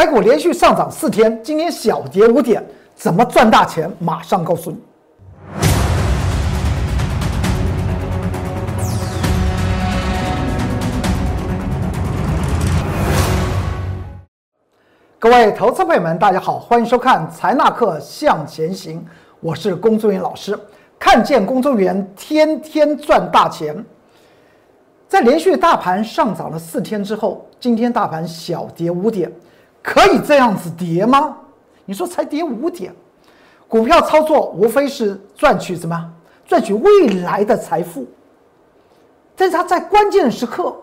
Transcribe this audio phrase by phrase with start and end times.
[0.00, 2.64] 台股连续上涨四天，今天小跌五点，
[2.94, 3.92] 怎么赚大钱？
[3.98, 4.78] 马上告诉你。
[15.18, 19.04] 各位投资朋友们，大家好，欢迎收看财纳课向前行，
[19.40, 20.58] 我是龚作人员老师。
[20.98, 23.84] 看见工作人员天天赚大钱，
[25.06, 29.30] 在连续大盘上涨了四天之后，今天大盘小跌五点，
[29.82, 31.36] 可以这样子跌吗？
[31.84, 32.94] 你说才跌五点，
[33.66, 36.12] 股票操作无非是赚取什么？
[36.46, 38.06] 赚取未来的财富。
[39.34, 40.76] 但是它在关键时刻，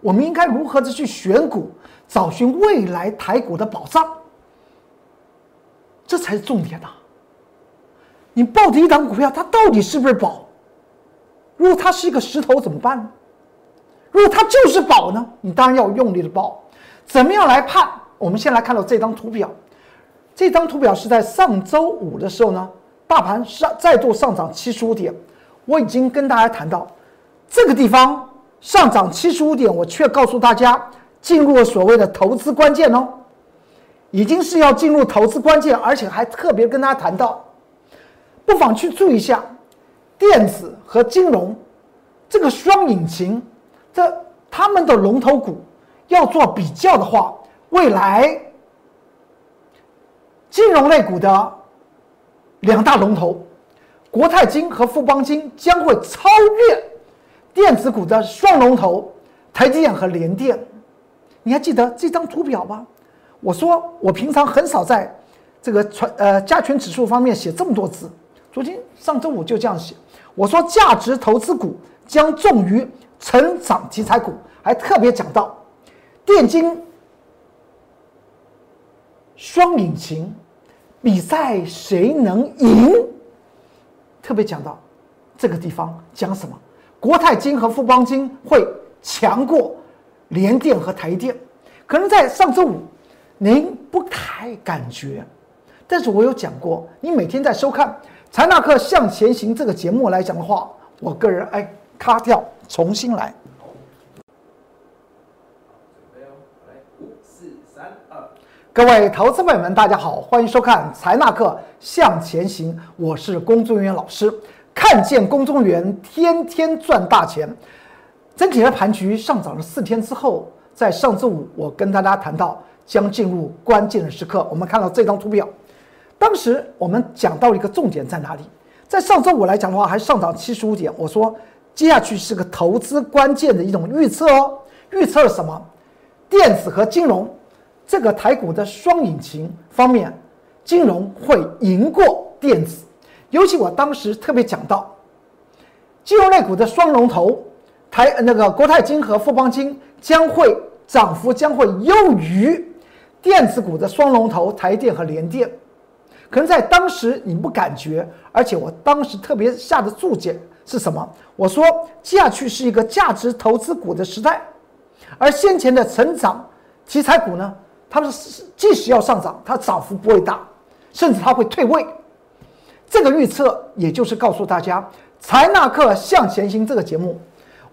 [0.00, 1.70] 我们应该如何的去选股？
[2.08, 4.04] 找寻未来台股的宝藏，
[6.04, 6.88] 这才是重点呐！
[8.32, 10.44] 你抱着一档股票，它到底是不是宝？
[11.56, 13.08] 如果它是一个石头怎么办？
[14.10, 15.24] 如果它就是宝呢？
[15.40, 16.60] 你当然要用力的抱。
[17.06, 17.88] 怎么样来判？
[18.20, 19.50] 我们先来看到这张图表。
[20.36, 22.68] 这张图表是在上周五的时候呢，
[23.06, 25.14] 大盘上再度上涨七十五点。
[25.64, 26.86] 我已经跟大家谈到，
[27.48, 28.28] 这个地方
[28.60, 30.80] 上涨七十五点，我却告诉大家。
[31.22, 33.06] 进入了所谓的投资关键哦，
[34.10, 37.44] 已经是要进入投资关键，而且还特别跟大家谈到，
[38.46, 39.44] 不妨去注意一下，
[40.16, 41.54] 电子和金融
[42.26, 43.42] 这个双引擎，
[43.92, 44.10] 这
[44.50, 45.60] 他们的龙头股
[46.08, 47.34] 要做比较的话，
[47.70, 48.40] 未来
[50.50, 51.52] 金融类股的
[52.60, 53.44] 两大龙头
[54.10, 56.28] 国泰金和富邦金将会超
[56.68, 56.84] 越
[57.54, 59.12] 电子股的双龙头
[59.52, 60.58] 台积电和联电。
[61.42, 62.86] 你还记得这张图表吗？
[63.40, 65.12] 我说我平常很少在
[65.62, 68.10] 这个传呃加权指数方面写这么多字。
[68.52, 69.94] 昨天上周五就这样写，
[70.34, 71.76] 我说价值投资股
[72.06, 72.86] 将重于
[73.20, 75.56] 成长题材股，还特别讲到
[76.24, 76.76] 电金
[79.40, 80.30] 双引擎
[81.00, 82.92] 比赛谁能赢，
[84.20, 84.78] 特别讲到
[85.38, 86.54] 这个地方讲什么？
[87.00, 88.62] 国泰金和富邦金会
[89.00, 89.74] 强过。
[90.28, 91.34] 联电和台电，
[91.86, 92.82] 可能在上周五，
[93.38, 95.24] 您不太感觉，
[95.88, 97.88] 但是我有讲过，你每天在收看
[98.30, 103.34] 《财纳克向前行》这个节目来讲的话，我个人哎，卡掉，重新来。
[107.00, 108.28] 五四三二，
[108.72, 114.32] 各位投资朋友们，大家好，欢迎收看《财纳克向前行》，我是龚中元老师，
[114.72, 117.52] 看见龚中元，天天赚大钱。
[118.36, 124.46] 整体的盘局上涨了四天之后，在上周五，我跟大家谈到将进入关键的时刻。
[124.48, 125.48] 我们看到这张图表，
[126.16, 128.42] 当时我们讲到一个重点在哪里？
[128.86, 130.92] 在上周五来讲的话，还上涨七十五点。
[130.96, 131.34] 我说
[131.74, 134.58] 接下去是个投资关键的一种预测哦。
[134.92, 135.60] 预测什么？
[136.28, 137.28] 电子和金融
[137.90, 140.16] 这个台股的双引擎方面，
[140.62, 142.84] 金融会赢过电子。
[143.30, 144.94] 尤其我当时特别讲到
[146.04, 147.44] 金融类股的双龙头。
[147.90, 150.56] 台那个国泰金和富邦金将会
[150.86, 152.64] 涨幅将会优于
[153.20, 155.50] 电子股的双龙头台电和联电，
[156.30, 161.04] 可能在当时你不感觉，而且我当时特别下的注解是什么？
[161.34, 161.64] 我说
[162.00, 164.40] 接下去是一个价值投资股的时代，
[165.18, 166.48] 而先前的成长
[166.86, 167.52] 题材股呢，
[167.90, 168.10] 它们
[168.56, 170.40] 即使要上涨，它涨幅不会大，
[170.92, 171.84] 甚至它会退位。
[172.88, 177.20] 这个预测也就是告诉大家，财纳克向前行这个节目。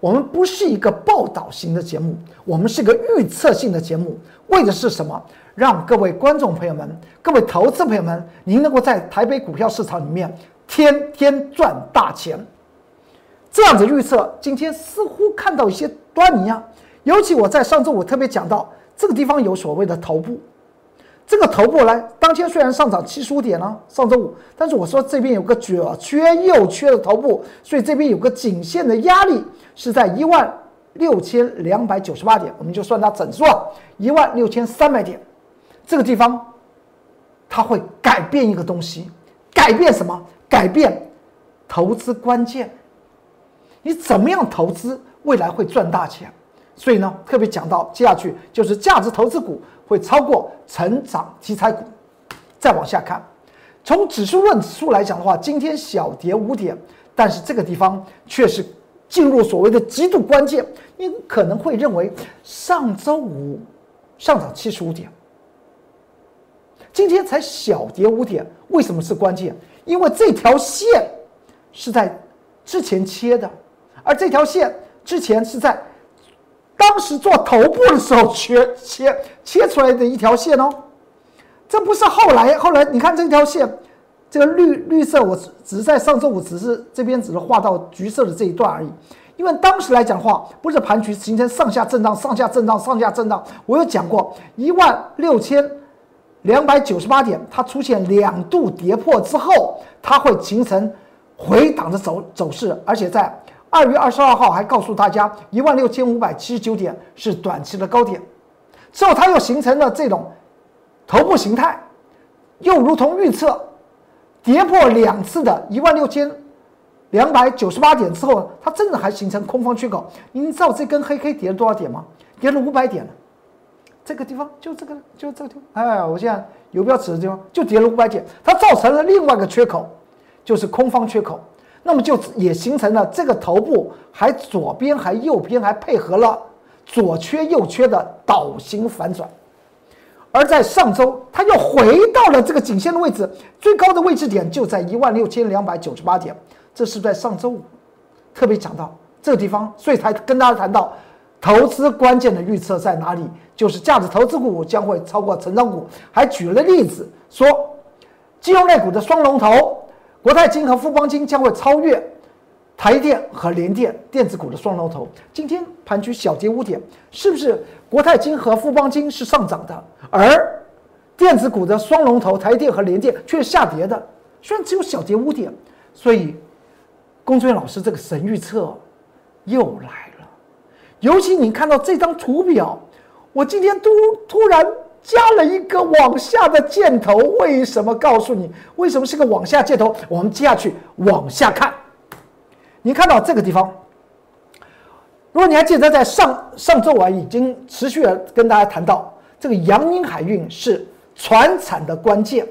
[0.00, 5.20] 我们不是一个报道型的节目，我们是个预测性的节目，为的是什么？
[5.56, 6.88] 让各位观众朋友们、
[7.20, 10.32] 各位投资朋友们，您能够在台北股票市场里面
[10.68, 12.38] 天天赚大钱。
[13.50, 16.62] 这样子预测，今天似乎看到一些端倪啊。
[17.02, 20.38] 尤其我在上周五特别讲到，这个地方有所谓的头部。
[21.26, 29.44] 这个头部来，当天虽然上涨七十五点呢，上周五，但是我说这边有个左缺右缺的头部，所以这边有个颈线的压力
[29.74, 30.50] 是在一万
[30.94, 33.62] 六千两百九十八点，我们就算它整数啊，
[33.98, 35.20] 一万六千三百点，
[35.86, 36.44] 这个地方
[37.46, 39.10] 它会改变一个东西，
[39.52, 40.20] 改变什么？
[40.48, 41.10] 改变
[41.68, 42.74] 投资关键，
[43.82, 46.32] 你怎么样投资未来会赚大钱？
[46.78, 49.60] 所以呢，特别讲到接下去就是价值投资股。
[49.88, 51.82] 会超过成长题材股。
[52.58, 53.26] 再往下看，
[53.82, 56.76] 从指数论指数来讲的话，今天小跌五点，
[57.14, 58.62] 但是这个地方却是
[59.08, 60.62] 进入所谓的极度关键。
[60.98, 63.58] 你可能会认为上周五
[64.18, 65.10] 上涨七十五点，
[66.92, 69.56] 今天才小跌五点，为什么是关键？
[69.86, 71.08] 因为这条线
[71.72, 72.14] 是在
[72.62, 73.50] 之前切的，
[74.02, 74.70] 而这条线
[75.02, 75.82] 之前是在。
[76.78, 79.14] 当时做头部的时候，切切
[79.44, 80.70] 切出来的一条线哦，
[81.68, 83.70] 这不是后来后来你看这条线，
[84.30, 88.88] 这个绿绿色我只是在上周五只是这边只是画到橘色的这一段而已。
[89.36, 93.42] 因为当时来讲的话，不是盘局形成上下震荡、上下震荡、上下震荡。
[93.66, 95.64] 我有讲过，一万六千
[96.42, 100.92] 两百九十八点，它出现两度跌破之后，它会形成
[101.36, 102.76] 回档的走走势。
[102.84, 103.32] 而且在
[103.70, 108.20] 二月二十二号还告诉大家，一万六千五百七十九点是短期的高点。
[108.92, 110.30] 之后它又形成了这种
[111.06, 111.78] 头部形态，
[112.60, 113.62] 又如同预测
[114.42, 116.30] 跌破两次的一万六千。
[117.10, 120.10] 两百九十八点之后，它真的还形成空方缺口。
[120.30, 122.04] 你知道这根黑 K 跌了多少点吗？
[122.38, 123.08] 跌了五百点。
[124.04, 125.62] 这个地方就这个，就这个地方。
[125.72, 129.88] 哎，我现在游标指的地方就跌了五百点，它造成了另外一个缺口，
[130.44, 131.40] 就是空方缺口。
[131.82, 136.38] 那么就也形成了这个头部还左边还右边还配合了
[136.84, 139.28] 左缺右缺的倒形反转。
[140.30, 143.28] 而在上周，它又回到了这个颈线的位置，
[143.58, 146.36] 最高的位置点就在一万六千两百九十八点。
[146.74, 147.62] 这是在上周五
[148.34, 150.92] 特别讲到这个地方，所以才跟大家谈到
[151.40, 153.24] 投资关键的预测在哪里，
[153.56, 157.48] 就是价值投资股将会超过成长股，还举了例子说，
[158.38, 159.77] 金融类股的双龙头
[160.22, 162.02] 国泰金和富邦金将会超越
[162.76, 165.06] 台电和联电电子股的双龙头。
[165.32, 166.80] 今天盘局小跌五点，
[167.10, 170.62] 是不是国泰金和富邦金是上涨的，而
[171.16, 174.08] 电子股的双龙头台电和联电却下跌的？
[174.42, 175.52] 虽然只有小跌五点，
[175.92, 176.34] 所以。
[177.24, 178.74] 龚俊老师，这个神预测
[179.44, 180.26] 又来了。
[181.00, 182.80] 尤其你看到这张图表，
[183.34, 183.90] 我今天突
[184.26, 184.66] 突然
[185.02, 187.16] 加了一个往下的箭头。
[187.40, 187.94] 为什么？
[187.94, 189.94] 告诉你，为什么是个往下箭头？
[190.08, 191.72] 我们接下去往下看。
[192.82, 193.70] 你看到这个地方，
[195.32, 202.46] 如果你还记得，在上上周我已经持续的跟大家谈到，这个阳明海运是船产的关键。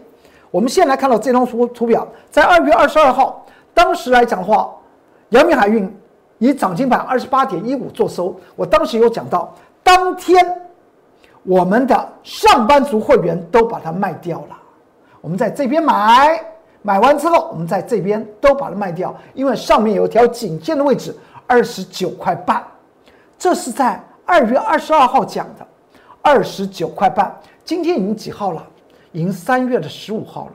[0.51, 3.45] 我们先来看到这张图图表，在二月二十二号。
[3.73, 4.73] 当时来讲的话，
[5.29, 5.93] 阳明海运
[6.39, 8.35] 以涨停板二十八点一五做收。
[8.55, 9.53] 我当时有讲到，
[9.83, 10.61] 当天
[11.47, 14.57] 我们的上班族会员都把它卖掉了。
[15.21, 16.43] 我们在这边买，
[16.81, 21.15] 买完之后，我们在这边都把它卖掉，因为上面有一条颈线的位置
[21.47, 22.61] 二十九块半。
[23.39, 25.65] 这是在二月二十二号讲的，
[26.21, 27.33] 二十九块半。
[27.63, 28.61] 今天已经几号了？
[29.13, 30.51] 已经三月的十五号了。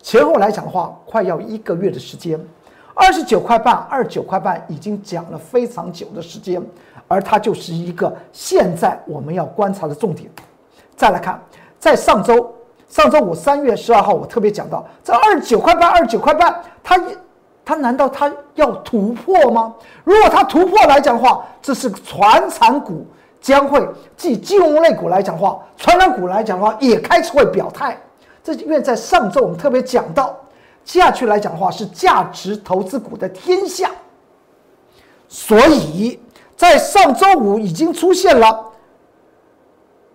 [0.00, 2.38] 前后来讲的话，快要一个月的时间。
[2.94, 6.62] 二十九块半，二十九块半已经讲了非常久的时间，
[7.08, 10.30] 而它就是一个现在我们要观察的重点。
[10.96, 11.40] 再来看，
[11.78, 12.54] 在上周
[12.88, 17.00] 上周五三月十二号，我特别讲到，这二十九块半，二十九块半，它
[17.64, 19.74] 它难道它要突破吗？
[20.04, 23.06] 如果它突破来讲的话，这是个传产股
[23.40, 23.86] 将会
[24.16, 27.98] 即金融类股来讲的话，传染股来讲的话也开始会表态。
[28.42, 30.34] 这因为在上周我们特别讲到。
[30.84, 33.90] 接下去来讲的话，是价值投资股的天下，
[35.26, 36.16] 所以
[36.56, 38.72] 在上周五已经出现了，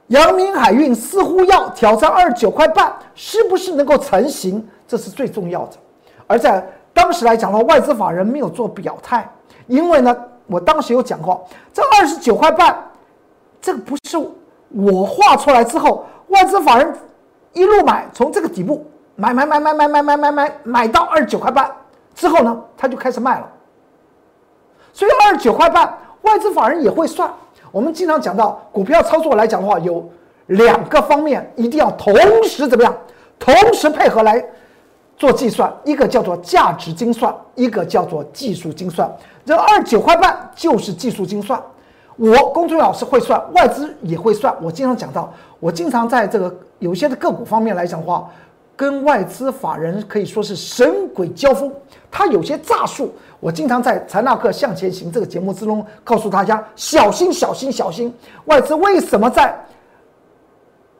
[0.07, 4.67] 阳明海运似乎要挑战二十九块半，是不是能够成型？
[4.87, 5.73] 这是最重要的。
[6.27, 9.29] 而在当时来讲的话，外资法人没有做表态，
[9.67, 10.15] 因为呢，
[10.47, 12.77] 我当时有讲过，这二十九块半，
[13.61, 14.17] 这个不是
[14.69, 16.93] 我画出来之后，外资法人
[17.53, 18.85] 一路买，从这个底部。
[19.17, 21.69] 买买买买买买买买买买到二十九块半
[22.15, 23.47] 之后呢，他就开始卖了。
[24.93, 27.31] 所以二十九块半，外资法人也会算。
[27.71, 30.07] 我们经常讲到股票操作来讲的话，有
[30.47, 32.13] 两个方面一定要同
[32.43, 32.95] 时怎么样？
[33.39, 34.43] 同时配合来
[35.17, 39.09] 做计算，一个叫做价值精算，一个叫做技术精算。
[39.45, 41.61] 这二十九块半就是技术精算。
[42.17, 44.55] 我公众老师会算，外资也会算。
[44.61, 48.29] 我经常讲到，我经常在这个有些的个股方面来讲的话。
[48.73, 51.71] 跟外资法人可以说是神鬼交锋，
[52.09, 58.13] 他有些诈术，我经常在财纳克向前行这个节目之中告诉大家小心小心小心。
[58.45, 59.53] 外资为什么在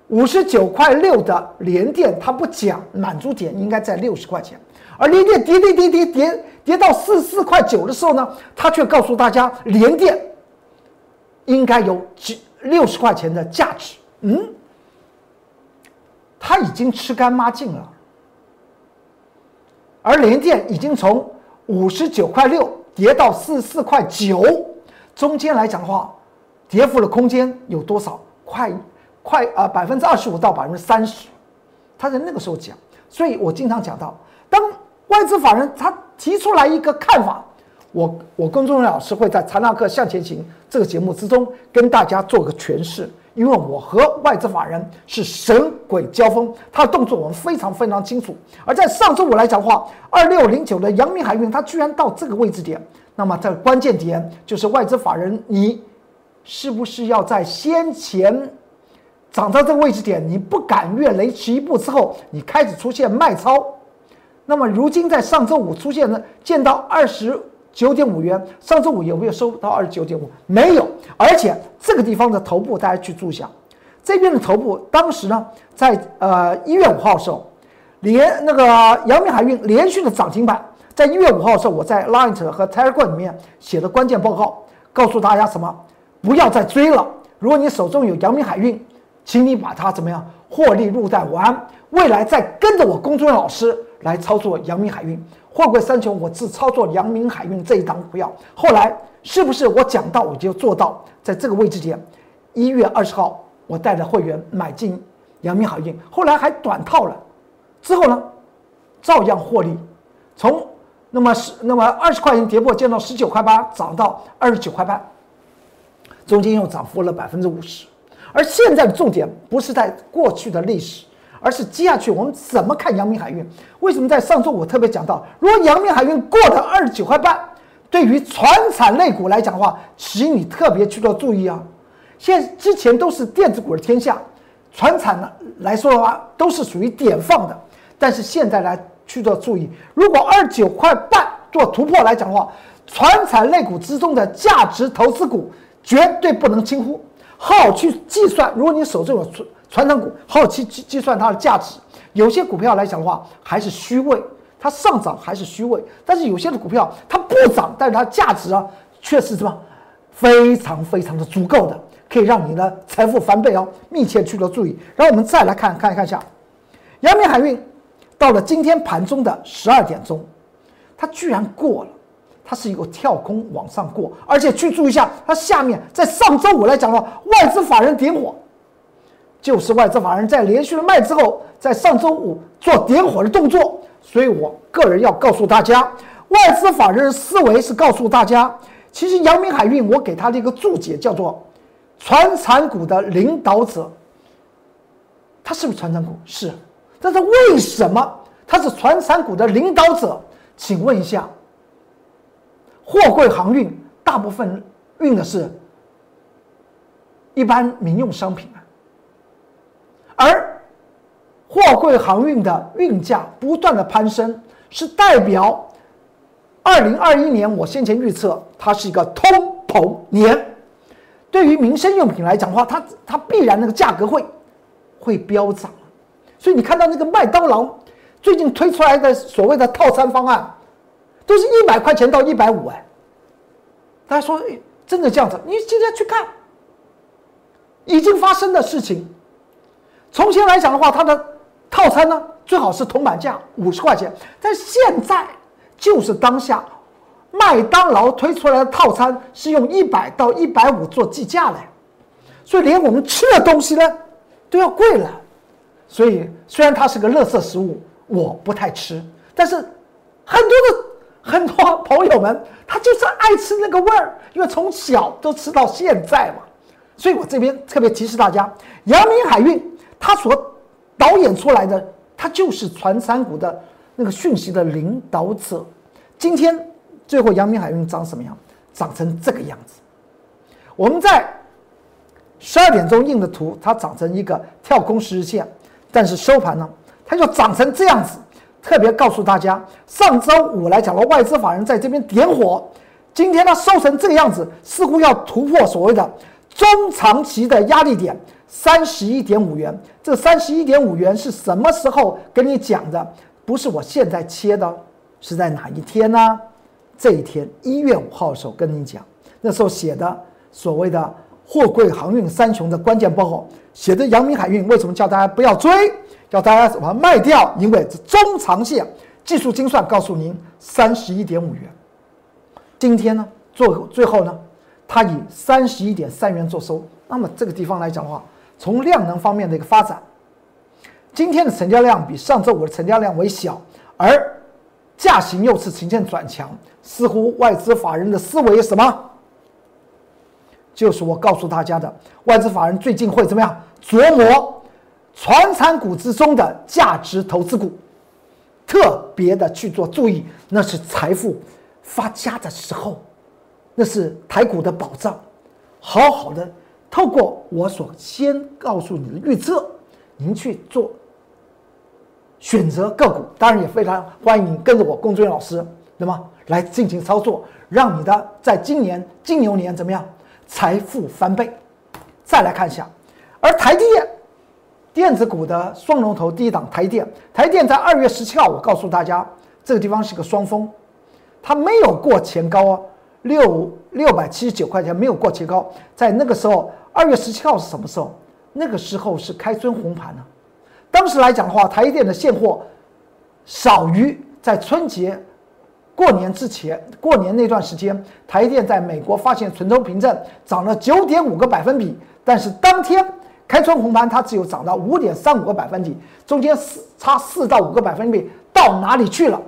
[0.10, 4.60] 五十九块六的连电，他不讲满足点应该在六十块钱，
[4.98, 10.20] 而连电跌跌跌跌跌跌到四四块九的时候呢，他却告诉大家连电
[11.46, 14.54] 应该有几六十块钱的价值，嗯。
[16.44, 17.88] 它已经吃干抹净了，
[20.02, 21.32] 而联电已经从
[21.68, 24.44] 五十九块六跌到四十四块九，
[25.16, 26.14] 中间来讲的话，
[26.68, 28.20] 跌幅的空间有多少？
[28.44, 28.72] 快
[29.24, 31.28] 快啊，百分之二十五到百分之三十。
[31.98, 32.76] 他在那个时候讲，
[33.10, 34.18] 所以我经常讲到，
[34.50, 34.62] 当
[35.08, 37.44] 外资法人他提出来一个看法，
[37.92, 48.36] 我我公众老师会在财纳克向前行这个节目之中跟大家做个诠释，因为我和外资法人是神鬼交锋，他的动作我们非常非常清楚。
[48.66, 52.82] 而在上周五来讲的话，二六零九的阳明海运，它居然到这个位置点，
[53.16, 55.82] 那么这关键点就是外资法人，你
[56.44, 58.52] 是不是要在先前
[59.32, 63.66] 涨到这个位置点，你不敢越雷池一步之后，你开始出现卖超？
[64.46, 67.42] 那么如今在上周五出现了见到二十。
[67.74, 70.30] 九点五元，上周五有没有收到二十九点五？
[70.46, 70.88] 没有，
[71.18, 73.50] 而且这个地方的头部大家去注意一下，
[74.04, 77.50] 这边的头部当时呢，在呃一月五号的时候，
[78.02, 78.66] 连那个
[79.06, 80.64] 阳明海运连续的涨停板，
[80.94, 85.74] 在一月五号的时候，我在 Line 和 Telegram 里面写的关键报告，告诉大家什么？
[86.22, 87.08] 不要再追了。
[87.40, 88.80] 如果你手中有阳明海运，
[89.24, 95.24] 请你把它怎么样获利入袋完，未来再跟着我公众老师来操作阳明海运。
[95.54, 98.32] 货柜三雄，我只操作阳明海运这一档股票。
[98.56, 101.04] 后来是不是我讲到我就做到？
[101.22, 102.02] 在这个位置点，
[102.54, 105.02] 一月二十号，我带着会员买进
[105.42, 107.16] 阳明海运，后来还短套了。
[107.82, 108.24] 之后呢，
[109.02, 109.78] 照样获利，
[110.36, 110.66] 从
[111.10, 115.06] 那么十那么二十块钱跌破，见到十九块八，涨到二十九块半，
[116.26, 117.86] 中间又涨幅了百分之五十。
[118.32, 121.06] 而现在的重点不是在过去的历史。
[121.42, 123.46] 而是接下去我们怎么看阳明海运？
[123.80, 127.38] 为什么在上周我特别讲到，如果阳明海运过了二十九块半，
[127.90, 131.62] 对于船产类股来讲的话，请你特别去做注意啊！
[132.20, 134.22] 现之前都是电子股的天下，
[134.72, 135.30] 船产呢
[135.60, 137.60] 来说的话都是属于点放的，
[137.98, 142.50] 但是现在来去做注意，如果二十九块半做突破来讲的话，
[142.86, 147.04] 船产类股之中的价值投资股绝对不能轻忽，
[147.36, 148.54] 好去计算。
[148.56, 149.28] 如果你手中有，
[149.72, 151.80] 传统股好去计计算它的价值，
[152.12, 154.22] 有些股票来讲的话还是虚位，
[154.60, 158.68] 它上涨还是虚位，但是有些的股票它不涨，但是它价值啊
[159.00, 159.58] 却是什么
[160.12, 164.78] 非常非常的足够的，可以让你的财富翻倍哦，密切去做注意。
[164.94, 166.22] 然后我们再来看看看一下，
[167.00, 167.58] 阳明海运
[168.18, 170.22] 到了今天盘中的十二点钟，
[170.98, 171.90] 它居然过了，
[172.44, 178.36] 它是一个跳空往上过，而且去注意一下，它下面在上周五来讲的话，外资法人点火。
[179.42, 185.82] 就是外资法人在连续的卖之后，在上周五做点火的动作，所以我个人要告诉大家，
[186.30, 188.56] 外资法人的思维是告诉大家，
[188.92, 191.44] 其实阳明海运我给他的一个注解叫做
[191.98, 193.92] “船产股的领导者”，
[195.44, 196.14] 它是不是船产股？
[196.24, 196.52] 是，
[197.00, 200.22] 但是为什么它是船产股的领导者？
[200.56, 201.28] 请问一下，
[202.86, 204.64] 货柜航运大部分
[205.00, 205.52] 运的是
[207.34, 208.61] 一般民用商品啊。
[210.22, 210.62] 而
[211.48, 215.68] 货柜航运的运价不断的攀升，是代表
[216.64, 220.48] 二零二一年我先前预测它是一个通膨年。
[221.30, 224.24] 对于民生用品来讲的话，它它必然那个价格会
[225.00, 225.72] 会飙涨。
[226.38, 227.68] 所以你看到那个麦当劳
[228.22, 230.54] 最近推出来的所谓的套餐方案，
[231.26, 232.86] 都是一百块钱到一百五哎。
[234.08, 234.42] 大家说，
[234.86, 235.40] 真的这样子？
[235.46, 236.28] 你今天去看，
[237.86, 239.08] 已经发生的事情。
[240.12, 241.26] 从前来讲的话，它的
[241.70, 245.26] 套餐呢最好是铜板价五十块钱，但现在
[245.78, 246.64] 就是当下
[247.32, 251.58] 麦当劳推出来的套餐是用一百到一百五做计价的，
[252.44, 253.98] 所以连我们吃的东西呢
[254.50, 255.10] 都要贵了。
[255.88, 259.02] 所以虽然它是个垃圾食物，我不太吃，
[259.34, 259.56] 但是
[260.26, 260.86] 很多的
[261.22, 266.44] 很多朋友们他就是爱吃那个味儿，因为从小都吃到现在嘛。
[266.98, 268.54] 所以我这边特别提示大家，
[268.84, 269.71] 阳明海运。
[270.02, 270.36] 他所
[270.98, 273.64] 导演出来的，他就是传山股的
[273.96, 275.64] 那个讯息的领导者。
[276.18, 276.68] 今天
[277.08, 278.38] 最后阳明海运长什么样？
[278.74, 279.80] 长成这个样子。
[280.76, 281.26] 我们在
[282.40, 285.48] 十二点钟印的图，它长成一个跳空十日线，
[285.92, 286.68] 但是收盘呢，
[287.06, 288.18] 它就长成这样子。
[288.62, 292.64] 特别告诉大家，上周五来讲的外资法人在这边点火，
[293.14, 296.10] 今天它收成这个样子，似乎要突破所谓的
[296.50, 298.18] 中长期的压力点。
[298.54, 303.14] 三十一点五元，这三十一点五元是什么时候跟你讲的？
[303.46, 304.78] 不是我现在切的，
[305.22, 306.38] 是在哪一天呢？
[306.98, 309.02] 这一天一月五号的时候跟你讲，
[309.40, 311.16] 那时候写的所谓的
[311.48, 315.72] 货柜航运三雄的关键报告，写的阳明海运为什么叫大家不要追，
[316.30, 317.56] 叫大家什么卖掉？
[317.58, 318.86] 因为这中长线
[319.24, 321.64] 技术精算告诉您三十一点五元。
[322.78, 324.38] 今天呢，做最后呢，
[324.90, 326.84] 它以三十一点三元做收。
[327.08, 328.24] 那么这个地方来讲的话，
[328.62, 330.00] 从量能方面的一个发展，
[331.16, 333.60] 今天的成交量比上周五的成交量为小，
[333.98, 334.40] 而
[334.96, 336.48] 价型又是呈现转强，
[336.84, 339.10] 似乎外资法人的思维什么？
[340.76, 341.92] 就是我告诉大家的，
[342.26, 344.62] 外资法人最近会怎么样琢磨
[345.16, 347.72] 传产股之中的价值投资股，
[348.68, 351.36] 特别的去做注意，那是财富
[351.82, 353.02] 发家的时候，
[353.74, 355.20] 那是台股的保障。
[355.80, 356.48] 好好的
[356.92, 359.66] 透过我所先告诉你的预测，
[360.18, 360.92] 您去做
[362.40, 365.66] 选择个股，当然也非常欢迎你跟着我龚俊老师，
[365.98, 366.28] 那么？
[366.48, 370.04] 来进行操作，让你的在今年金牛年怎么样？
[370.48, 371.50] 财富翻倍。
[372.26, 372.90] 再来看一下，
[373.40, 374.08] 而台积电
[374.94, 379.26] 电子股的双龙头第一档台电，台电在二月十七号，我告诉大家，
[379.64, 380.68] 这个地方是个双峰，
[381.42, 382.82] 它没有过前高哦，
[383.22, 388.14] 六六百七十九块钱没有过前高，在那个时候，二月十七号是什么时候？
[388.54, 390.22] 那个时候是开春红盘呢。
[390.90, 392.62] 当时来讲的话，台积电的现货
[393.46, 395.18] 少于在春节。
[395.94, 403.06] 过年之前，过年那段时间，台积电在美国发现存头凭证涨了九点五个百分比，但是当天
[403.48, 405.96] 开春红盘，它只有涨到五点三五个百分比，
[406.26, 409.40] 中间四差四到五个百分比到哪里去了？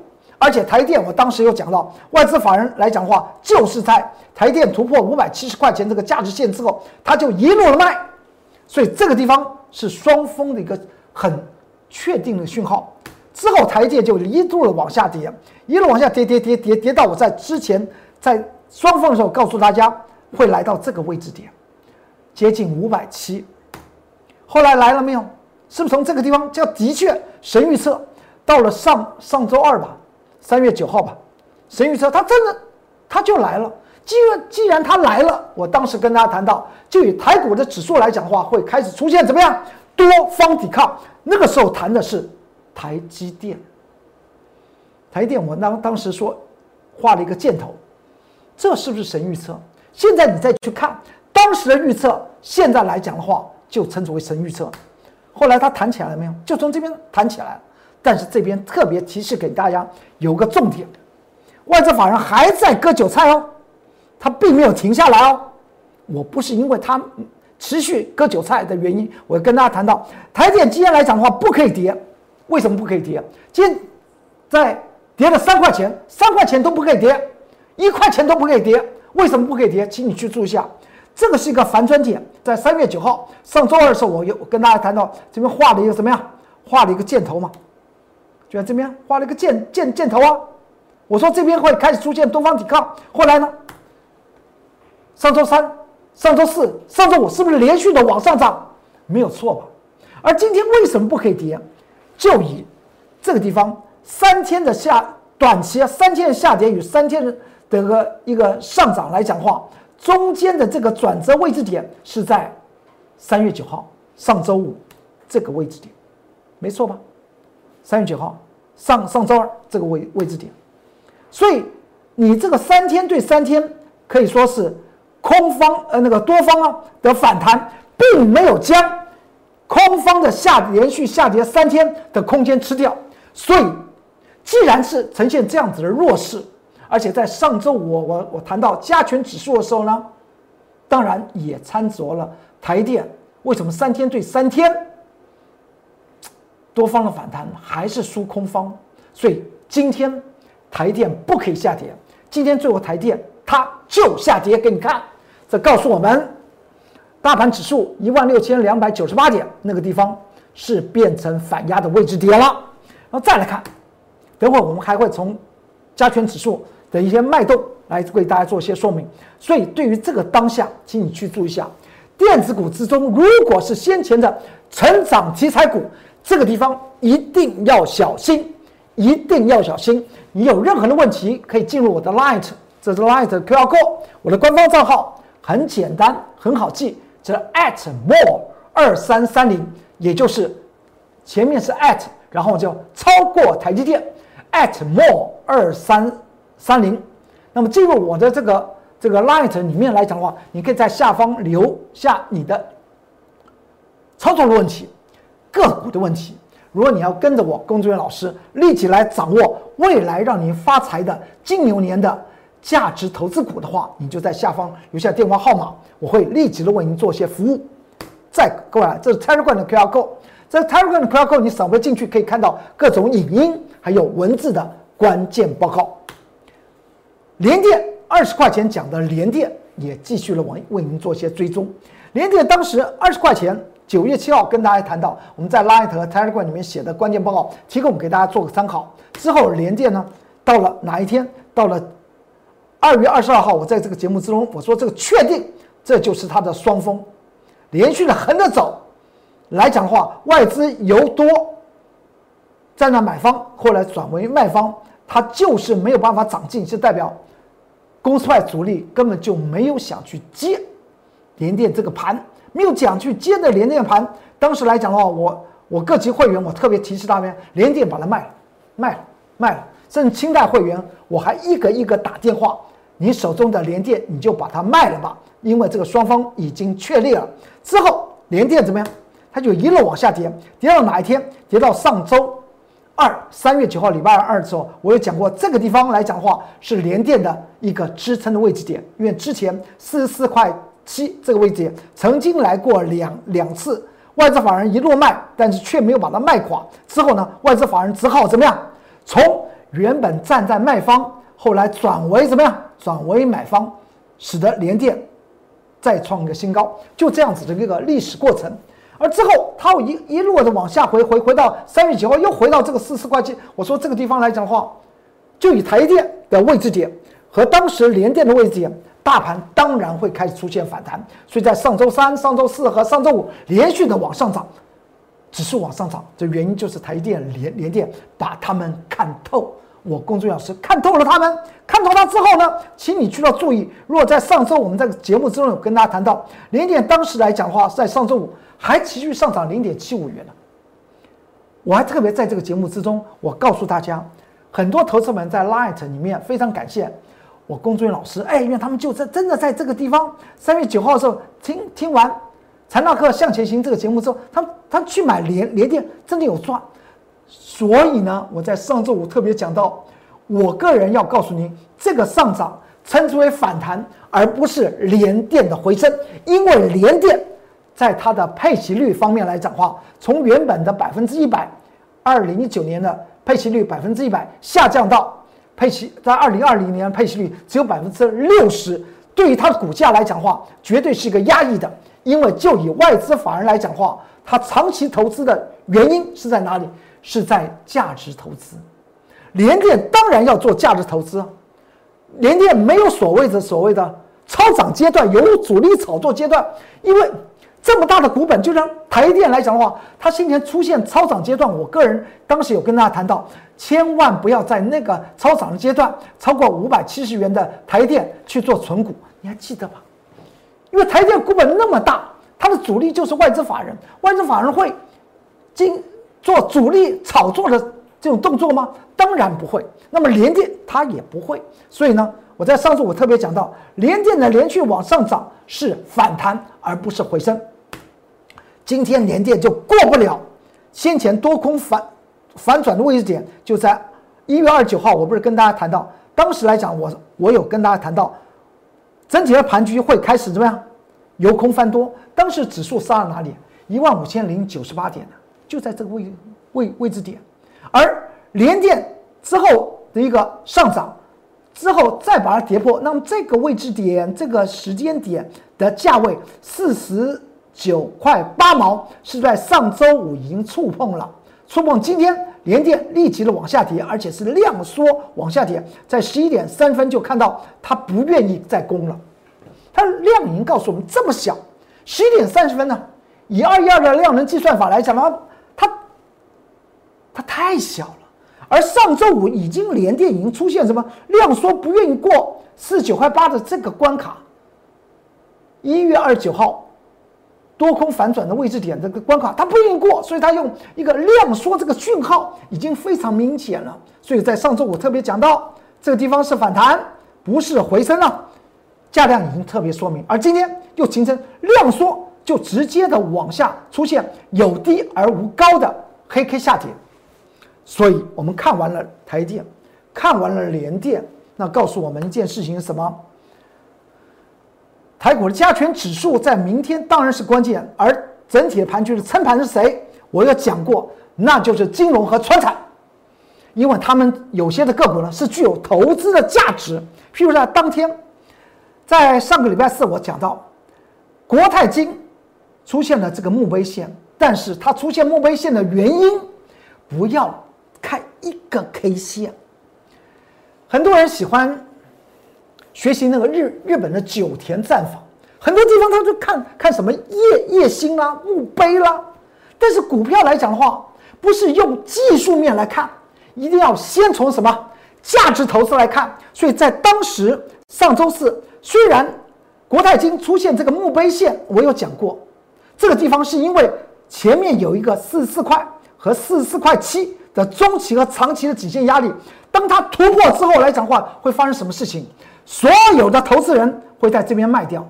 [0.43, 7.97] 而且台电，我当时有讲到，外资法人来讲话，就是在台电突破五百七十块钱这个价值线之后，它就一路的卖，
[8.67, 10.77] 所以这个地方是双峰的一个
[11.13, 11.41] 很
[11.89, 12.93] 确定的讯号。
[13.33, 15.31] 之后台阶就一度的往下跌，
[15.65, 17.87] 一路往下跌跌跌跌跌到我在之前
[18.19, 19.95] 在双峰的时候告诉大家
[20.35, 21.49] 会来到这个位置点，
[22.33, 23.45] 接近五百七，
[24.45, 25.23] 后来来了没有？
[25.69, 27.99] 是不是从这个地方叫的确神预测
[28.45, 29.97] 到了上上周二吧，
[30.43, 31.17] 三月九号吧，
[31.69, 32.55] 神预测它真的
[33.07, 33.71] 它就来了。
[34.05, 39.63] 既然既然它来了，我当时跟大家谈到，就以台股的指数来讲的话，会开始出现怎么样
[39.95, 40.99] 多方抵抗？
[41.23, 42.29] 那个时候谈的是。
[42.75, 43.55] 台积电，
[45.11, 46.35] 台电，我当当时说
[46.99, 47.75] 画了一个箭头，
[48.57, 49.55] 这是不是神预测？
[49.93, 50.99] 现在你再去看
[51.31, 54.71] 当时的预测，现在来讲的话，就称之为神预测。
[55.33, 56.33] 后来它弹起来了没有？
[56.43, 57.61] 就从这边弹起来了。
[58.03, 59.87] 但是这边特别提示给大家，
[60.19, 60.85] 有个重点，
[61.65, 63.43] 外资法人还在割韭菜哦，
[64.19, 65.39] 他并没有停下来哦。
[66.07, 67.01] 我不是因为他
[67.57, 71.95] 持续割韭菜的原因，我跟大家谈到台电今天来讲的话，不可以跌。
[72.47, 73.23] 为什么不可以跌？
[73.53, 73.79] 今
[74.49, 74.77] 在
[75.15, 77.29] 跌了三块钱，三块钱都不可以跌，
[77.77, 78.83] 一块钱都不可以跌。
[79.13, 79.87] 为什么不可以跌？
[79.87, 80.67] 请你去注意一下，
[81.15, 86.21] 这个是一个反转点，在三月九号上周二的时候，我有跟大家谈到这边画了一个怎么样？
[86.67, 87.51] 画了一个箭头嘛，
[88.53, 90.39] 就在这边画了一个箭箭箭头啊。
[91.07, 92.95] 我说这边会开始出现多方抵抗。
[93.11, 93.51] 后来呢？
[95.15, 95.71] 上周三、
[96.13, 98.71] 上周四、上周五是不是连续的往上涨？
[99.07, 99.65] 没有错吧？
[100.21, 101.59] 而今天为什么不可以跌？
[102.15, 102.63] 就以
[103.23, 107.35] 这个地方三天的下短期啊三天的下跌与三天的
[107.67, 109.63] 这个一个上涨来讲话，
[109.97, 112.55] 中间的这个转折位置点是在
[113.17, 114.77] 三月九号上周五
[115.27, 115.91] 这个位置点，
[116.59, 116.95] 没错吧？
[117.83, 118.37] 三月九号
[118.75, 120.51] 上上周二这个位位置点，
[121.31, 121.63] 所以
[122.15, 123.67] 你这个三天对三天
[124.07, 124.75] 可以说是
[125.21, 128.99] 空方呃那个多方啊的反弹，并没有将。
[129.65, 132.95] 空方的下连续下跌三天的空间吃掉，
[133.33, 133.65] 所以
[134.43, 136.43] 既然是呈现这样子的弱势，
[136.87, 140.05] 而且在上周五我我我谈到加权指数的时候呢，
[140.87, 142.29] 当然也参酌了
[142.61, 143.09] 台电
[143.43, 144.71] 为什么三天对三天
[146.73, 148.75] 多方的反弹还是输空方，
[149.13, 150.21] 所以今天
[150.71, 151.93] 台电不可以下跌，
[152.29, 155.01] 今天最后台电它就下跌给你看，
[155.47, 156.27] 这告诉我们。
[157.21, 160.13] 大盘指数一万六千两百九十八点，那个地方
[160.53, 162.45] 是变成反压的位置点了。
[163.09, 163.63] 然后再来看，
[164.37, 165.33] 等会儿我们还会从
[165.95, 169.07] 加权指数的一些脉动来为大家做一些说明。
[169.39, 171.65] 所以对于这个当下，请你去注意一下，
[172.17, 174.37] 电子股之中，如果是先前的
[174.69, 175.81] 成长题材股，
[176.23, 178.51] 这个地方一定要小心，
[178.95, 180.05] 一定要小心。
[180.31, 182.49] 你有任何的问题，可以进入我的 Light，
[182.81, 186.97] 这是 Light QR Code，我的官方账号很简单，很好记。
[187.21, 188.41] 这 at more
[188.73, 189.65] 二三三零，
[189.97, 190.53] 也就是
[191.23, 194.03] 前面是 at，然后就超过台积电
[194.51, 196.11] at more 二三
[196.57, 197.01] 三零。
[197.53, 202.65] 那么进入我的这个这个 light 里面来讲的话，你可以在下方留下你的
[204.17, 204.89] 操作的问题、
[205.53, 206.35] 个股的问题。
[206.73, 212.25] 如果你要跟着我工作人员老师立即来掌握未来让您发财的金牛年的。
[212.63, 217.59] 价值投资股的话，你就在下方留下电话号码，我会立即的为您做些服务。
[218.31, 220.07] 再各位，这是 Telegram 的 QR code，
[220.49, 225.97] 这 Telegram 的 QR code 你扫描进去可以看到各种影音还有文字的关键报告。
[227.39, 231.67] 联电二十块钱讲的联电，也继续了往为您做一些追踪。
[232.13, 238.91] 联电当时二十块钱，九月七号跟大家谈到，我们在 Light 和 Telegram 里面写的关键报告，提供给大家做个参考。
[239.13, 240.05] 之后联电呢，
[240.43, 241.27] 到了哪一天？
[241.53, 241.81] 到了
[242.79, 245.45] 二月二十二号，我在这个节目之中，我说这个确定，
[245.83, 247.01] 这就是它的双峰，
[247.69, 248.79] 连续的横着走。
[249.49, 251.25] 来讲的话，外资由多
[252.75, 254.73] 在那买方，后来转为卖方，
[255.07, 257.15] 它就是没有办法涨进，就代表
[258.01, 260.59] 公司派主力根本就没有想去接
[261.37, 262.19] 联电这个盘，
[262.53, 264.07] 没有讲去接的连电盘。
[264.39, 268.27] 当时来讲的话，我我各级会员我特别提示大家，连电把它卖了，
[268.77, 268.99] 卖了，
[269.37, 269.67] 卖了。
[269.89, 272.57] 甚至清代会员，我还一个一个打电话，
[272.97, 277.27] 你手中的连电你就把它卖了吧，因为这个双方已经确立了。
[277.63, 278.87] 之后连电怎么样？
[279.31, 281.23] 它就一路往下跌，跌到哪一天？
[281.49, 282.35] 跌到上周
[282.95, 288.83] 二，三月九号礼拜二的时候，我有讲过这个地方来讲的话，是连电的一个支撑的位置点。
[288.97, 290.51] 因为之前四十四块
[290.85, 296.65] 七这个位置曾经来过两两次，外资法人一路卖，但是却没有把它卖垮。
[296.87, 298.57] 之后呢，外资法人只好怎么样？
[299.05, 302.55] 从原本站在卖方，后来转为怎么样？
[302.77, 303.71] 转为买方，
[304.17, 305.01] 使得联电
[305.81, 308.51] 再创一个新高，就这样子的一个历史过程。
[308.97, 313.35] 而之后，它一一路的往下回，回回到三月九号，又回到这个四十块钱。
[313.55, 314.71] 我说这个地方来讲的话，
[315.39, 316.91] 就以台电的位置点
[317.33, 321.03] 和当时联电的位置点，大盘当然会开始出现反弹。
[321.25, 324.47] 所以在上周三、上周四和上周五连续的往上涨，
[325.31, 329.51] 指数往上涨，这原因就是台电、联联电把他们看透。
[329.81, 338.29] 我工作老师看透了他们，看透它之后呢，请你需要注意，如果在上周我们在节目之中有跟大家谈到联电，当时来讲的话，在上周五。
[338.55, 340.31] 还持续上涨零点七五元呢。
[341.65, 344.01] 我还特别在这个节目之中，我告诉大家，
[344.51, 346.89] 很多投资们在 Light 里面非常感谢
[347.45, 352.09] 我工作人员老师，哎，因为他们就在真的在这个地方，三月九号的时候听听完
[352.67, 356.61] 《财纳克向前行》这个节目之后，他他去买联联电，真的有赚。
[357.27, 359.83] 所以呢，我在上周五特别讲到，
[360.27, 365.91] 我个人要告诉您，这个上涨称之为反弹，而不是联电的回升，
[366.25, 367.19] 因为联电。
[367.75, 371.49] 在它的配息率方面来讲话，从原本的百分之一百，
[372.03, 375.17] 二零一九年的配息率百分之一百下降到
[375.55, 381.71] 配息在二零二零年配息率只有百分之六十，对于它的股价来讲话，绝对是一个压抑的。
[382.03, 386.67] 因为就以外资法人来讲话，它长期投资的原因是在哪里？
[387.01, 388.57] 是在价值投资。
[389.33, 391.23] 联电当然要做价值投资，
[392.19, 396.45] 联电没有所谓的所谓的超涨阶段，有主力炒作阶段，
[396.81, 397.11] 因为。
[397.63, 403.25] 这么大的股本，就让台电来讲的话，它先前出现超涨阶段，我个人当时有跟大家谈到，
[403.57, 409.81] 千万不要在那个超涨的阶段，超过五百七十元的台电去做存股，你还记得吧？
[410.71, 412.03] 因为台电股本那么大，
[412.37, 414.75] 它的主力就是外资法人，外资法人会
[415.53, 415.81] 经
[416.21, 417.57] 做主力炒作的
[418.01, 418.67] 这种动作吗？
[418.95, 419.65] 当然不会。
[419.89, 422.13] 那么联电它也不会，所以呢？
[422.35, 427.39] 我在上次我特别讲到，联电的连续往上涨是反弹，而不是回升。
[428.65, 430.19] 今天连电就过不了
[430.71, 431.83] 先前多空反
[432.35, 433.79] 反转的位置点，就在
[434.25, 438.13] 一月二十九号，我不是跟大家谈到，当时来讲，我我有跟大家谈到，
[439.07, 440.59] 整体的盘局会开始怎么样？
[441.17, 441.93] 由空翻多。
[442.15, 443.35] 当时指数杀到哪里？
[443.67, 445.07] 一万五千零九十八点，
[445.47, 446.13] 就在这个位
[446.53, 447.19] 位位置点。
[447.71, 450.95] 而连电之后的一个上涨。
[451.55, 457.21] 之后再把它跌破，那么这个位置点、这个时间点的价位四十
[457.53, 461.09] 九块八毛，是在上周五已经触碰了，
[461.47, 464.85] 触碰今天连电立即的往下跌，而且是量缩
[465.15, 468.99] 往下跌，在十一点三分就看到它不愿意再攻了，
[469.71, 471.37] 它量已经告诉我们这么小，
[471.85, 472.81] 十一点三十分呢，
[473.27, 475.19] 以二一二的量能计算法来讲呢，
[475.55, 475.71] 它
[477.13, 477.97] 它太小了。
[478.49, 484.17] 而上周五已经连电已经出现什么量缩，不愿意过四十九块八的这个关卡。
[485.63, 486.62] 一月二十九号
[487.57, 493.77] 多空反转的位置点这个关卡，它不一定过，所以它用一个量缩这个讯号已经非常明显了。
[494.01, 496.79] 所以在上周我特别讲到这个地方是反弹，
[497.23, 498.25] 不是回升了，
[498.91, 500.03] 价量已经特别说明。
[500.07, 505.73] 而今天又形成量缩，就直接的往下出现有低而无高的
[506.09, 506.67] 黑 K 下跌。
[507.63, 509.45] 所以我们看完了台电，
[509.93, 512.93] 看完了联电，那告诉我们一件事情是什么？
[515.03, 517.93] 台股的加权指数在明天当然是关键，而
[518.29, 519.85] 整体的盘局的撑盘是谁？
[520.11, 522.55] 我有讲过，那就是金融和川产，
[523.53, 526.81] 因为他们有些的个股呢是具有投资的价值。
[527.13, 527.93] 譬如在当天，
[528.87, 530.41] 在上个礼拜四我讲到，
[531.27, 531.99] 国泰金
[532.65, 536.17] 出现了这个墓碑线，但是它出现墓碑线的原因，
[536.87, 537.43] 不要
[537.81, 539.33] 看一个 K 线。
[540.69, 541.67] 很多人喜欢
[542.73, 544.99] 学习那个日日本的九田战法，
[545.39, 546.99] 很多地方他就看看什么叶
[547.49, 548.99] 叶星啦、墓碑啦，
[549.57, 550.85] 但是股票来讲的话，
[551.21, 552.89] 不是用技术面来看，
[553.35, 554.69] 一定要先从什么
[555.01, 556.13] 价值投资来看。
[556.33, 558.43] 所以在当时上周四。
[558.65, 559.05] 虽然
[559.67, 562.17] 国泰金出现这个墓碑线，我有讲过，
[562.77, 563.69] 这个地方是因为
[564.07, 569.11] 前面有一个四十四块和四十四块七的中期和长期的颈线压力，
[569.51, 572.05] 当它突破之后来讲话，会发生什么事情？
[572.45, 574.87] 所有的投资人会在这边卖掉，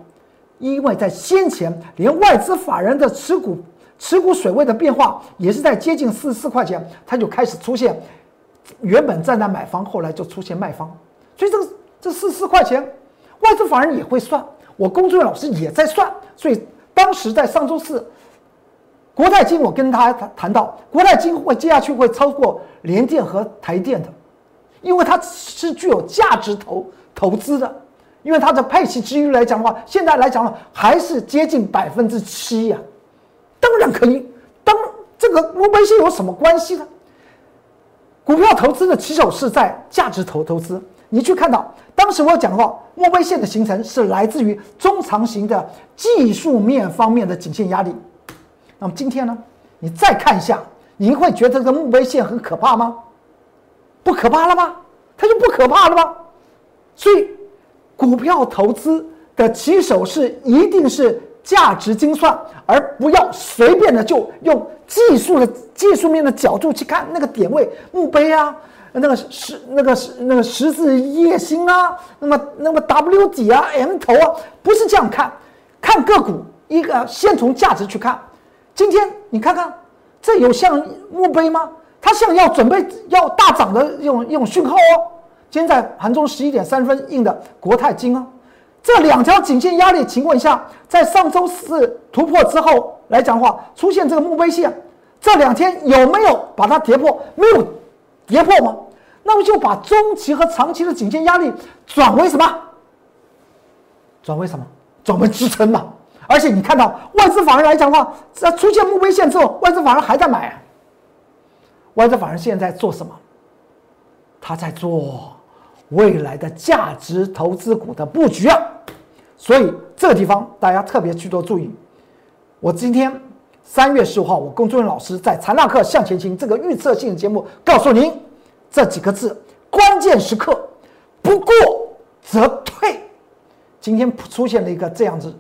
[0.60, 3.60] 因为在先前连外资法人的持股
[3.98, 8.02] 持股水位的变化也是在接近四十四块钱，它就开始出现
[8.82, 10.92] 原本站在买方，后来就出现卖方，
[11.38, 11.68] 所以这个
[12.02, 12.84] 这四十四块钱。
[13.40, 14.42] 外资法人也会算，
[14.78, 18.10] 我工作人员老师也在算，所以当时在上周四，
[19.16, 24.10] 国泰金我跟他谈谈到，国泰金会接下去会超过联电和台电的，
[24.82, 27.76] 因为它是具有价值投投资的，
[28.24, 32.78] 因为它的配息之余来讲的话，现在来讲的话还是接近百分之七呀，
[33.60, 34.28] 当然可以，
[34.64, 34.76] 当
[35.18, 36.88] 这个跟微信有什么关系呢？
[38.24, 40.82] 股票投资的起手是在价值投投资。
[41.10, 47.94] 你去看到，当时我讲的话墓碑线的形成是来自于中长型的技术面方面的颈线压力。
[48.84, 49.38] 那么今天呢，
[49.80, 50.62] 你再看一下，
[50.98, 52.94] 你会觉得这个墓碑线很可怕吗？
[54.04, 54.76] 不可怕了吗？
[55.16, 56.14] 它就不可怕了吗？
[56.94, 57.30] 所以，
[57.96, 59.06] 股票投资
[59.38, 68.54] 的起手是一定是价值精算，而不要随便的就用技术的技术面的角度去看那个点位墓碑啊。
[68.92, 75.32] 那个十那个十那个十字叶星啊，那么那么 W 底啊，M 头啊，不是这样看，
[75.80, 78.20] 看个股一个先从价值去看。
[78.76, 79.74] 今天你看看，
[80.22, 81.70] 这有像墓碑吗？
[82.02, 85.08] 它像要准备要大涨的一种一种讯号哦。
[85.50, 88.26] 今天在盘中十一点三分印的国泰金啊，
[88.82, 94.74] 这两条颈线压力情况下，在上周四突破之后来讲话，出现这个墓碑线，
[95.22, 97.22] 这两天有没有把它跌破？
[97.36, 97.68] 没有。
[98.26, 98.76] 跌破吗？
[99.22, 101.52] 那么就把中期和长期的颈线压力
[101.86, 102.60] 转为什么？
[104.24, 104.66] 转为什么？
[105.04, 105.86] 转为支撑嘛。
[106.28, 110.62] 而且你看到外资法人来讲的话，在出现墓碑线之后，外资法人还在买。
[111.96, 113.12] 外资法人现在做什么？
[114.42, 115.36] 他在做
[115.90, 118.58] 未来的价值投资股的布局啊。
[119.38, 121.70] 所以这个地方大家特别去多注意。
[122.60, 123.12] 我今天。
[123.66, 128.12] 三月十五号，我龚忠元老师在《财纳课向前行》这个预测性的节目告诉您
[128.70, 130.68] 这几个字：关键时刻
[131.22, 131.54] 不过
[132.22, 133.02] 则退。
[133.80, 135.34] 今天出现了一个这样子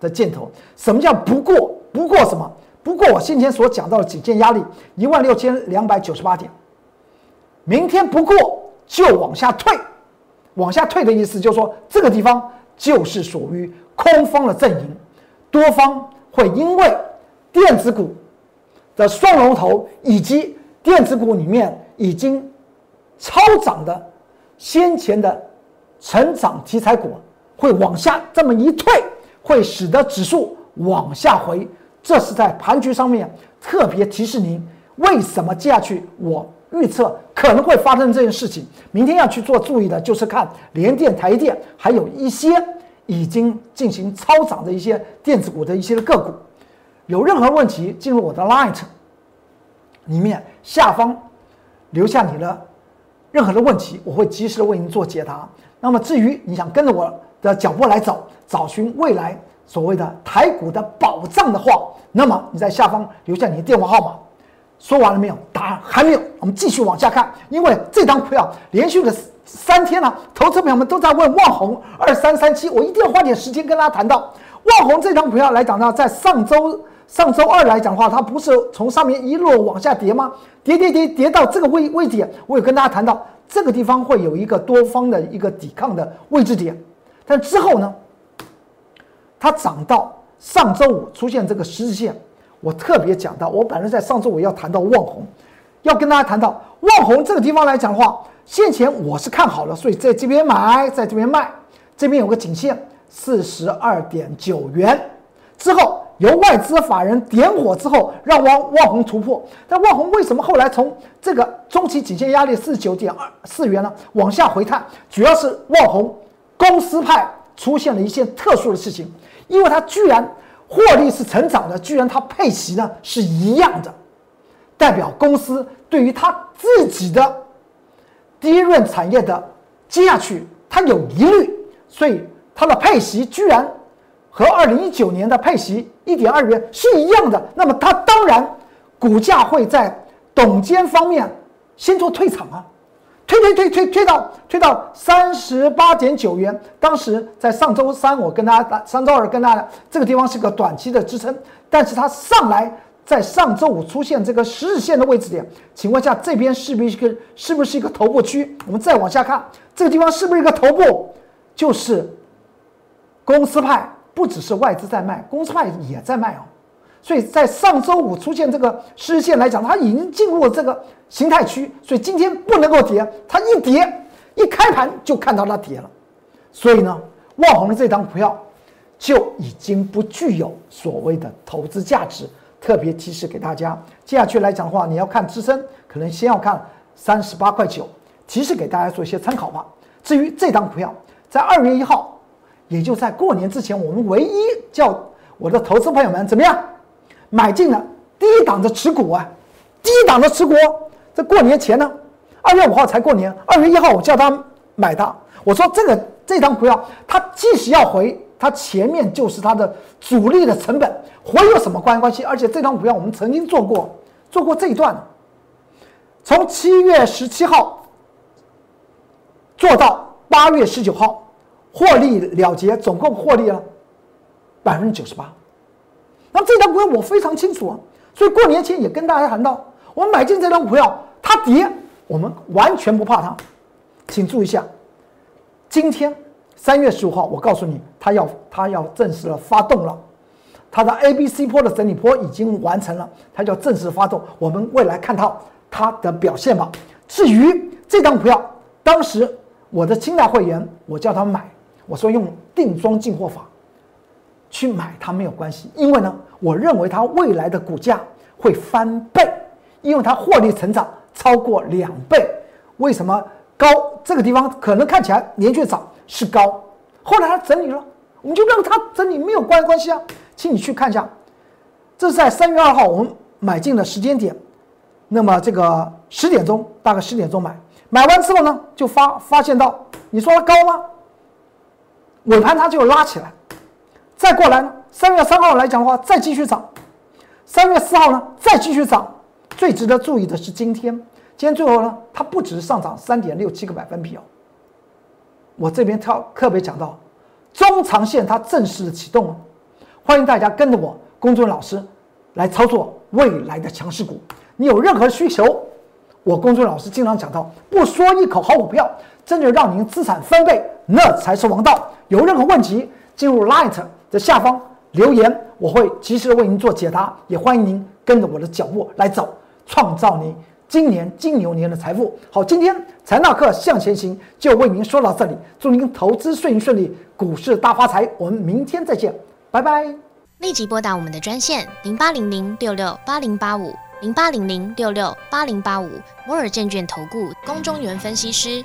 [0.00, 1.72] 的箭头，什么叫不过？
[1.92, 2.50] 不过什么？
[2.82, 4.64] 不过我先前所讲到的几件压力
[4.96, 6.50] 一万六千两百九十八点。
[7.64, 8.34] 明天不过
[8.86, 9.78] 就往下退，
[10.54, 14.96] 往下退的意思就是说这个地方就是属于空方的阵营，
[15.50, 16.96] 多方会因为。
[17.52, 18.14] 电子股
[18.94, 22.48] 的双龙头以及电子股里面已经
[23.18, 24.10] 超涨的
[24.56, 25.50] 先前的
[25.98, 27.14] 成长题材股
[27.56, 29.02] 会往下这么一退，
[29.42, 31.66] 会使得指数往下回。
[32.02, 38.66] 这是在盘局上面特别提示您，为什么接下去我预测可能会发生这件事情。
[38.90, 42.48] 明天要去做注意的就是看联电、台电，还有一些
[43.06, 46.32] 已经进行超涨的一些电子股的一些个股。
[47.06, 48.78] 有任何问题，进入我的 Light
[50.06, 51.14] 里面下方
[51.90, 52.66] 留下你的
[53.30, 55.46] 任何的问题，我会及时的为您做解答。
[55.80, 64.14] 那么至于你想跟着我的脚步来走，找寻未来所谓的台股的宝藏的话，那么你在下方留下你的电话号码。
[64.78, 65.36] 说完了没有？
[65.52, 66.20] 答案还没有。
[66.38, 74.32] 我们继续往下看，因为这张股票连续的三天了，投资朋友们都在问万红二三三七，我一定要花点时间跟大家谈到
[74.64, 76.80] 万红这张股票来讲呢，在上周。
[77.06, 80.32] 上周二来讲的话，它不是从上面一路往下跌吗？
[80.62, 86.80] 跌跌跌跌到这个位位点，我有跟大家谈到，这个地方会有一个多方的一个抵抗的位置点。
[87.30, 87.94] 但之后呢，
[89.38, 92.12] 它涨到上周五出现这个十字线，
[92.60, 95.24] 我特别讲到，我本来在上周五要谈到望红，
[95.82, 101.48] 要跟大家谈到望红这个地方来讲的话，先前我是看好了，所以在这边买，在这边卖，
[101.96, 102.76] 这边有个颈线
[103.08, 105.00] 四十二点九元
[105.56, 106.00] 之后。
[106.18, 109.42] 由外资法人点火之后，让旺旺宏突破。
[109.66, 114.84] 但旺宏为什么后来从这个中期颈线压力四十九点二四元呢往下回探？
[115.08, 116.14] 主要是望红
[116.60, 119.10] 公司派出现了一件特殊的事情，
[119.48, 120.30] 因为它居然
[120.68, 123.92] 获利是成长的，居然它配息呢是一样的，
[124.76, 127.42] 代表公司对于它自己的
[128.38, 129.42] 低润产业的
[129.88, 131.50] 接下去它有疑虑，
[131.88, 132.22] 所以
[132.54, 133.66] 它的配息居然
[134.28, 138.46] 和二零一九年的配息一点二元是一样的，那么它当然
[138.98, 139.98] 股价会在
[140.34, 141.26] 董监方面
[141.78, 142.66] 先做退场啊。
[143.30, 151.32] 推推推推推到推到三十八点九元，当时在上周三，我跟大家上周二跟大家这个地方是个短期的支撑，
[151.68, 158.58] 但是它上来在上周五出现这个十日线的位置点情况下，这边是不是一个是不是一个头部区？
[158.66, 159.44] 我们再往下看，
[159.76, 161.14] 这个地方是不是一个头部？
[161.54, 162.12] 就是
[163.24, 166.42] 公司派不只是外资在卖，公司派也在卖哦。
[167.02, 173.06] 所以在上周五出现这个失线来讲，它已经进入了这个形态区，所以今天不能够跌。
[173.26, 175.90] 它一跌，一开盘就看到它跌了。
[176.52, 177.00] 所以呢，
[177.36, 178.38] 万宏的这张股票
[178.98, 182.28] 就已经不具有所谓的投资价值。
[182.60, 185.58] 特别提示给大家，接下去来讲的话，你要看支撑，
[185.88, 186.62] 可能先要看
[186.94, 187.88] 三十八块九。
[188.26, 189.64] 提示给大家做一些参考吧。
[190.04, 190.94] 至于这张股票，
[191.30, 192.20] 在二月一号，
[192.68, 194.30] 也就在过年之前，我们唯一
[194.70, 194.96] 叫
[195.38, 196.62] 我的投资朋友们怎么样？
[197.30, 197.82] 买进了
[198.18, 199.26] 低档的持股啊，
[199.82, 200.54] 低档的持股，
[201.14, 201.90] 在过年前呢，
[202.42, 205.16] 二月五号才过年，二月一号我叫他买的。
[205.42, 212.22] 我说这个这张股票，它即使要回，它前面就是它的主力的成本，回有什么关关系？
[212.24, 213.88] 而且这张股票我们曾经做过，
[214.30, 214.94] 做过这一段，
[216.22, 217.86] 从七月十七号
[219.56, 221.26] 做到八月十九号，
[221.72, 223.62] 获利了结，总共获利了
[224.62, 225.32] 百分之九十八。
[226.32, 227.78] 那这张股票我非常清楚啊，
[228.14, 229.64] 所以过年前也跟大家谈到，
[229.94, 231.70] 我们买进这张股票，它跌，
[232.06, 233.36] 我们完全不怕它。
[234.08, 234.64] 请注意一下，
[235.68, 236.14] 今天
[236.56, 239.98] 三月十五号，我告诉你，它要它要正式的发动了，
[240.70, 244.20] 它的 A、B、C 波的整理波已经完成了，它就要正式发动。
[244.38, 245.40] 我们未来看到
[245.70, 246.70] 它的表现吧。
[247.08, 248.40] 至于这张股票，
[248.82, 249.28] 当时
[249.70, 251.48] 我的清代会员，我叫他买，
[251.86, 253.42] 我说用定庄进货法。
[254.50, 258.00] 去买它没有关系，因为呢，我认为它未来的股价
[258.36, 259.32] 会翻倍，
[259.80, 262.28] 因为它获利成长超过两倍。
[262.78, 263.22] 为什么
[263.56, 263.66] 高？
[264.02, 266.62] 这个地方可能看起来连续涨是高，
[267.02, 267.82] 后来它整理了，
[268.22, 270.00] 我们就让它整理没有关关系啊。
[270.34, 271.08] 请你去看一下，
[271.96, 274.34] 这是在三月二号我们买进的时间点，
[275.06, 277.54] 那么这个十点钟大概十点钟买，
[277.88, 280.84] 买完之后呢，就发发现到你说它高吗？
[282.24, 283.32] 尾盘它就拉起来。
[284.20, 284.70] 再过来呢？
[284.92, 286.60] 三月三号来讲的话，再继续涨；
[287.46, 289.10] 三月四号呢，再继续涨。
[289.56, 290.94] 最值得注意的是今天，
[291.38, 294.20] 今天最后呢，它不只是上涨三点六七个百分比哦。
[295.56, 296.98] 我这边特特别讲到，
[297.54, 299.36] 中长线它正式的启动了，
[300.04, 301.82] 欢迎大家跟着我公众老师
[302.34, 304.20] 来操作未来的强势股。
[304.54, 305.62] 你有任何需求，
[306.24, 308.86] 我公众老师经常讲到，不说一口好股票，
[309.24, 311.88] 真的让您资产翻倍，那才是王道。
[312.08, 313.82] 有任何问题，进入 Light。
[314.10, 317.16] 在下方留言，我会及时的为您做解答。
[317.28, 319.32] 也欢迎您跟着我的脚步来走，
[319.66, 320.34] 创造您
[320.68, 322.18] 今年金牛年的财富。
[322.28, 328.10] 好，今天财纳课向前行就为您说到这里，祝您投资顺顺利，股市大发财。
[328.18, 329.14] 我们明天再见，
[329.52, 329.86] 拜拜。
[330.38, 335.88] 立即拨打我们的专线零八零零六六八零八五零八零零六六八零八五
[336.26, 338.64] 摩尔证券投顾龚中原分析师。